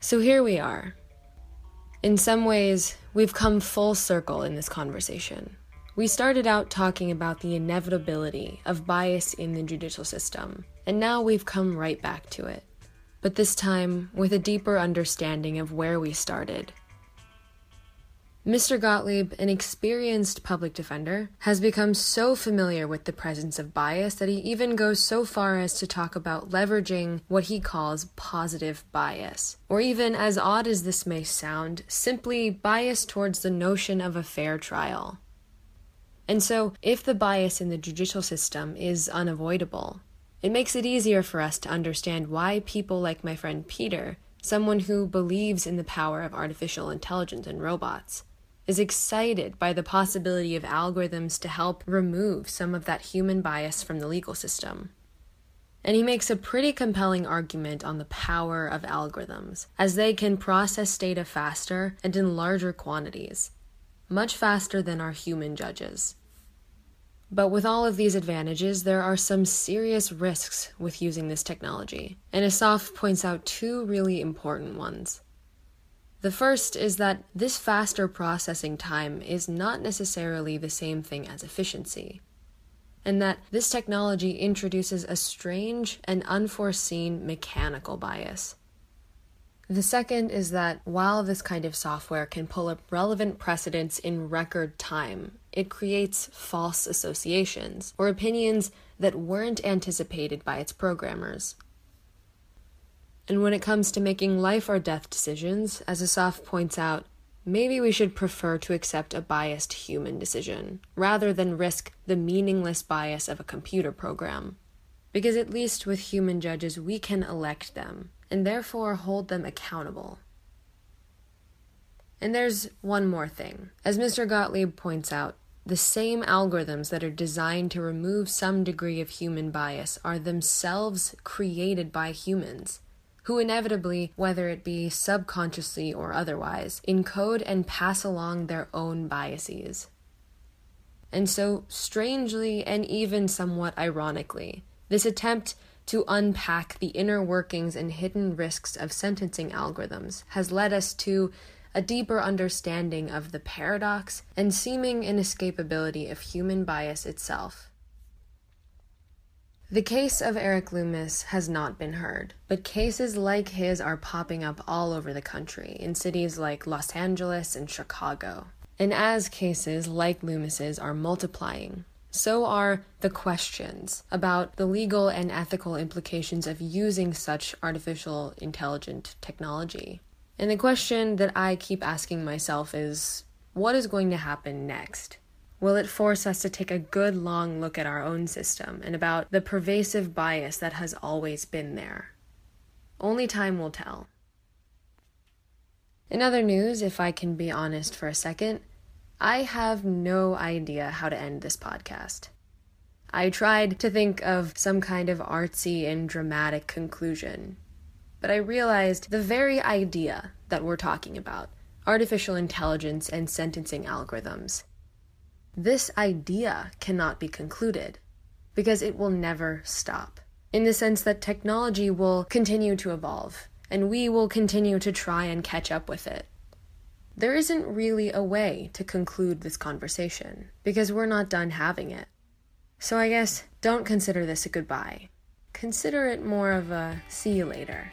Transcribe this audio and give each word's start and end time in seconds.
So 0.00 0.20
here 0.20 0.44
we 0.44 0.60
are. 0.60 0.94
In 2.04 2.16
some 2.16 2.44
ways, 2.44 2.96
we've 3.14 3.34
come 3.34 3.58
full 3.58 3.96
circle 3.96 4.42
in 4.42 4.54
this 4.54 4.68
conversation. 4.68 5.56
We 5.96 6.06
started 6.06 6.46
out 6.46 6.70
talking 6.70 7.10
about 7.10 7.40
the 7.40 7.56
inevitability 7.56 8.60
of 8.64 8.86
bias 8.86 9.34
in 9.34 9.54
the 9.54 9.62
judicial 9.64 10.04
system, 10.04 10.64
and 10.86 11.00
now 11.00 11.20
we've 11.20 11.44
come 11.44 11.76
right 11.76 12.00
back 12.00 12.30
to 12.30 12.46
it. 12.46 12.62
But 13.22 13.34
this 13.34 13.56
time 13.56 14.10
with 14.14 14.32
a 14.32 14.38
deeper 14.38 14.78
understanding 14.78 15.58
of 15.58 15.72
where 15.72 15.98
we 15.98 16.12
started 16.12 16.72
Mr. 18.48 18.80
Gottlieb, 18.80 19.34
an 19.38 19.50
experienced 19.50 20.42
public 20.42 20.72
defender, 20.72 21.28
has 21.40 21.60
become 21.60 21.92
so 21.92 22.34
familiar 22.34 22.88
with 22.88 23.04
the 23.04 23.12
presence 23.12 23.58
of 23.58 23.74
bias 23.74 24.14
that 24.14 24.30
he 24.30 24.36
even 24.36 24.74
goes 24.74 25.00
so 25.00 25.26
far 25.26 25.58
as 25.58 25.74
to 25.74 25.86
talk 25.86 26.16
about 26.16 26.48
leveraging 26.48 27.20
what 27.28 27.44
he 27.44 27.60
calls 27.60 28.06
positive 28.16 28.86
bias. 28.90 29.58
Or 29.68 29.82
even, 29.82 30.14
as 30.14 30.38
odd 30.38 30.66
as 30.66 30.84
this 30.84 31.04
may 31.04 31.24
sound, 31.24 31.82
simply 31.88 32.48
bias 32.48 33.04
towards 33.04 33.40
the 33.40 33.50
notion 33.50 34.00
of 34.00 34.16
a 34.16 34.22
fair 34.22 34.56
trial. 34.56 35.18
And 36.26 36.42
so, 36.42 36.72
if 36.80 37.02
the 37.02 37.14
bias 37.14 37.60
in 37.60 37.68
the 37.68 37.76
judicial 37.76 38.22
system 38.22 38.74
is 38.76 39.10
unavoidable, 39.10 40.00
it 40.40 40.52
makes 40.52 40.74
it 40.74 40.86
easier 40.86 41.22
for 41.22 41.42
us 41.42 41.58
to 41.58 41.68
understand 41.68 42.28
why 42.28 42.62
people 42.64 42.98
like 42.98 43.22
my 43.22 43.36
friend 43.36 43.68
Peter, 43.68 44.16
someone 44.40 44.80
who 44.80 45.06
believes 45.06 45.66
in 45.66 45.76
the 45.76 45.84
power 45.84 46.22
of 46.22 46.32
artificial 46.32 46.88
intelligence 46.88 47.46
and 47.46 47.60
robots, 47.60 48.24
is 48.68 48.78
excited 48.78 49.58
by 49.58 49.72
the 49.72 49.82
possibility 49.82 50.54
of 50.54 50.62
algorithms 50.62 51.40
to 51.40 51.48
help 51.48 51.82
remove 51.86 52.50
some 52.50 52.74
of 52.74 52.84
that 52.84 53.00
human 53.00 53.40
bias 53.40 53.82
from 53.82 53.98
the 53.98 54.06
legal 54.06 54.34
system. 54.34 54.90
And 55.82 55.96
he 55.96 56.02
makes 56.02 56.28
a 56.28 56.36
pretty 56.36 56.74
compelling 56.74 57.26
argument 57.26 57.82
on 57.82 57.96
the 57.96 58.04
power 58.04 58.66
of 58.66 58.82
algorithms, 58.82 59.68
as 59.78 59.94
they 59.94 60.12
can 60.12 60.36
process 60.36 60.98
data 60.98 61.24
faster 61.24 61.96
and 62.04 62.14
in 62.14 62.36
larger 62.36 62.74
quantities, 62.74 63.52
much 64.06 64.36
faster 64.36 64.82
than 64.82 65.00
our 65.00 65.12
human 65.12 65.56
judges. 65.56 66.16
But 67.30 67.48
with 67.48 67.64
all 67.64 67.86
of 67.86 67.96
these 67.96 68.14
advantages, 68.14 68.84
there 68.84 69.02
are 69.02 69.16
some 69.16 69.46
serious 69.46 70.12
risks 70.12 70.72
with 70.78 71.00
using 71.00 71.28
this 71.28 71.42
technology, 71.42 72.18
and 72.34 72.44
Asaf 72.44 72.92
points 72.94 73.24
out 73.24 73.46
two 73.46 73.86
really 73.86 74.20
important 74.20 74.76
ones. 74.76 75.22
The 76.20 76.32
first 76.32 76.74
is 76.74 76.96
that 76.96 77.22
this 77.34 77.58
faster 77.58 78.08
processing 78.08 78.76
time 78.76 79.22
is 79.22 79.48
not 79.48 79.80
necessarily 79.80 80.58
the 80.58 80.70
same 80.70 81.02
thing 81.02 81.28
as 81.28 81.44
efficiency, 81.44 82.20
and 83.04 83.22
that 83.22 83.38
this 83.52 83.70
technology 83.70 84.32
introduces 84.32 85.04
a 85.04 85.14
strange 85.14 86.00
and 86.04 86.24
unforeseen 86.24 87.24
mechanical 87.24 87.96
bias. 87.96 88.56
The 89.70 89.82
second 89.82 90.30
is 90.30 90.50
that 90.50 90.80
while 90.84 91.22
this 91.22 91.42
kind 91.42 91.64
of 91.64 91.76
software 91.76 92.26
can 92.26 92.46
pull 92.46 92.68
up 92.68 92.80
relevant 92.90 93.38
precedents 93.38 93.98
in 93.98 94.30
record 94.30 94.78
time, 94.78 95.32
it 95.52 95.68
creates 95.68 96.30
false 96.32 96.86
associations 96.86 97.92
or 97.98 98.08
opinions 98.08 98.72
that 98.98 99.14
weren't 99.14 99.64
anticipated 99.64 100.42
by 100.42 100.58
its 100.58 100.72
programmers. 100.72 101.54
And 103.28 103.42
when 103.42 103.52
it 103.52 103.60
comes 103.60 103.92
to 103.92 104.00
making 104.00 104.38
life 104.38 104.70
or 104.70 104.78
death 104.78 105.10
decisions, 105.10 105.82
as 105.82 106.00
Asaf 106.00 106.42
points 106.44 106.78
out, 106.78 107.04
maybe 107.44 107.78
we 107.78 107.92
should 107.92 108.14
prefer 108.14 108.56
to 108.56 108.72
accept 108.72 109.12
a 109.12 109.20
biased 109.20 109.74
human 109.74 110.18
decision, 110.18 110.80
rather 110.96 111.34
than 111.34 111.58
risk 111.58 111.92
the 112.06 112.16
meaningless 112.16 112.82
bias 112.82 113.28
of 113.28 113.38
a 113.38 113.44
computer 113.44 113.92
program. 113.92 114.56
Because 115.12 115.36
at 115.36 115.50
least 115.50 115.84
with 115.84 115.98
human 115.98 116.40
judges, 116.40 116.80
we 116.80 116.98
can 116.98 117.22
elect 117.22 117.74
them, 117.74 118.10
and 118.30 118.46
therefore 118.46 118.94
hold 118.94 119.28
them 119.28 119.44
accountable. 119.44 120.18
And 122.22 122.34
there's 122.34 122.70
one 122.80 123.06
more 123.06 123.28
thing. 123.28 123.70
As 123.84 123.98
Mr. 123.98 124.26
Gottlieb 124.26 124.74
points 124.74 125.12
out, 125.12 125.36
the 125.66 125.76
same 125.76 126.22
algorithms 126.22 126.88
that 126.88 127.04
are 127.04 127.10
designed 127.10 127.70
to 127.72 127.82
remove 127.82 128.30
some 128.30 128.64
degree 128.64 129.02
of 129.02 129.10
human 129.10 129.50
bias 129.50 129.98
are 130.02 130.18
themselves 130.18 131.14
created 131.24 131.92
by 131.92 132.10
humans 132.10 132.80
who 133.28 133.38
inevitably, 133.38 134.10
whether 134.16 134.48
it 134.48 134.64
be 134.64 134.88
subconsciously 134.88 135.92
or 135.92 136.14
otherwise, 136.14 136.80
encode 136.88 137.42
and 137.44 137.66
pass 137.66 138.02
along 138.02 138.46
their 138.46 138.66
own 138.72 139.06
biases. 139.06 139.88
And 141.12 141.28
so, 141.28 141.64
strangely 141.68 142.64
and 142.64 142.86
even 142.86 143.28
somewhat 143.28 143.76
ironically, 143.76 144.64
this 144.88 145.04
attempt 145.04 145.56
to 145.88 146.06
unpack 146.08 146.78
the 146.78 146.86
inner 146.86 147.22
workings 147.22 147.76
and 147.76 147.92
hidden 147.92 148.34
risks 148.34 148.76
of 148.76 148.94
sentencing 148.94 149.50
algorithms 149.50 150.24
has 150.28 150.50
led 150.50 150.72
us 150.72 150.94
to 150.94 151.30
a 151.74 151.82
deeper 151.82 152.22
understanding 152.22 153.10
of 153.10 153.32
the 153.32 153.40
paradox 153.40 154.22
and 154.38 154.54
seeming 154.54 155.02
inescapability 155.02 156.10
of 156.10 156.20
human 156.20 156.64
bias 156.64 157.04
itself. 157.04 157.68
The 159.70 159.82
case 159.82 160.22
of 160.22 160.34
Eric 160.34 160.72
Loomis 160.72 161.24
has 161.24 161.46
not 161.46 161.78
been 161.78 161.92
heard, 161.94 162.32
but 162.48 162.64
cases 162.64 163.18
like 163.18 163.50
his 163.50 163.82
are 163.82 163.98
popping 163.98 164.42
up 164.42 164.64
all 164.66 164.94
over 164.94 165.12
the 165.12 165.20
country, 165.20 165.76
in 165.78 165.94
cities 165.94 166.38
like 166.38 166.66
Los 166.66 166.96
Angeles 166.96 167.54
and 167.54 167.68
Chicago. 167.68 168.46
And 168.78 168.94
as 168.94 169.28
cases 169.28 169.86
like 169.86 170.22
Loomis's 170.22 170.78
are 170.78 170.94
multiplying, 170.94 171.84
so 172.10 172.46
are 172.46 172.82
the 173.00 173.10
questions 173.10 174.04
about 174.10 174.56
the 174.56 174.64
legal 174.64 175.08
and 175.08 175.30
ethical 175.30 175.76
implications 175.76 176.46
of 176.46 176.62
using 176.62 177.12
such 177.12 177.54
artificial 177.62 178.32
intelligent 178.38 179.16
technology. 179.20 180.00
And 180.38 180.50
the 180.50 180.56
question 180.56 181.16
that 181.16 181.32
I 181.36 181.56
keep 181.56 181.86
asking 181.86 182.24
myself 182.24 182.74
is 182.74 183.24
what 183.52 183.74
is 183.74 183.86
going 183.86 184.08
to 184.12 184.16
happen 184.16 184.66
next? 184.66 185.18
Will 185.60 185.74
it 185.74 185.88
force 185.88 186.24
us 186.24 186.40
to 186.42 186.50
take 186.50 186.70
a 186.70 186.78
good 186.78 187.16
long 187.16 187.60
look 187.60 187.78
at 187.78 187.86
our 187.86 188.02
own 188.02 188.28
system 188.28 188.80
and 188.84 188.94
about 188.94 189.30
the 189.32 189.40
pervasive 189.40 190.14
bias 190.14 190.56
that 190.58 190.74
has 190.74 190.94
always 191.02 191.44
been 191.44 191.74
there? 191.74 192.12
Only 193.00 193.26
time 193.26 193.58
will 193.58 193.70
tell. 193.70 194.06
In 196.10 196.22
other 196.22 196.42
news, 196.42 196.80
if 196.80 197.00
I 197.00 197.10
can 197.10 197.34
be 197.34 197.50
honest 197.50 197.94
for 197.94 198.06
a 198.06 198.14
second, 198.14 198.60
I 199.20 199.42
have 199.42 199.84
no 199.84 200.36
idea 200.36 200.90
how 200.90 201.08
to 201.08 201.18
end 201.18 201.42
this 201.42 201.56
podcast. 201.56 202.28
I 203.12 203.28
tried 203.28 203.80
to 203.80 203.90
think 203.90 204.24
of 204.24 204.56
some 204.56 204.80
kind 204.80 205.08
of 205.08 205.18
artsy 205.18 205.86
and 205.86 206.08
dramatic 206.08 206.68
conclusion, 206.68 207.56
but 208.20 208.30
I 208.30 208.36
realized 208.36 209.10
the 209.10 209.20
very 209.20 209.60
idea 209.60 210.32
that 210.50 210.62
we're 210.62 210.76
talking 210.76 211.18
about 211.18 211.48
artificial 211.86 212.36
intelligence 212.36 213.08
and 213.08 213.28
sentencing 213.28 213.84
algorithms 213.84 214.62
this 215.58 215.90
idea 215.98 216.70
cannot 216.78 217.18
be 217.18 217.26
concluded 217.26 217.98
because 218.54 218.80
it 218.80 218.96
will 218.96 219.10
never 219.10 219.60
stop. 219.64 220.20
In 220.52 220.62
the 220.62 220.72
sense 220.72 221.02
that 221.02 221.20
technology 221.20 221.90
will 221.90 222.24
continue 222.24 222.76
to 222.76 222.92
evolve 222.92 223.48
and 223.68 223.90
we 223.90 224.08
will 224.08 224.28
continue 224.28 224.78
to 224.78 224.92
try 224.92 225.24
and 225.24 225.42
catch 225.42 225.72
up 225.72 225.88
with 225.88 226.06
it. 226.06 226.26
There 227.16 227.34
isn't 227.34 227.66
really 227.66 228.12
a 228.12 228.22
way 228.22 228.70
to 228.74 228.84
conclude 228.84 229.40
this 229.40 229.56
conversation 229.56 230.48
because 230.62 230.92
we're 230.92 231.06
not 231.06 231.28
done 231.28 231.50
having 231.50 231.90
it. 231.90 232.06
So 232.78 232.96
I 232.96 233.08
guess 233.08 233.42
don't 233.60 233.84
consider 233.84 234.24
this 234.24 234.46
a 234.46 234.48
goodbye. 234.48 235.08
Consider 235.52 236.06
it 236.06 236.24
more 236.24 236.52
of 236.52 236.70
a 236.70 237.02
see 237.08 237.32
you 237.32 237.46
later. 237.46 237.90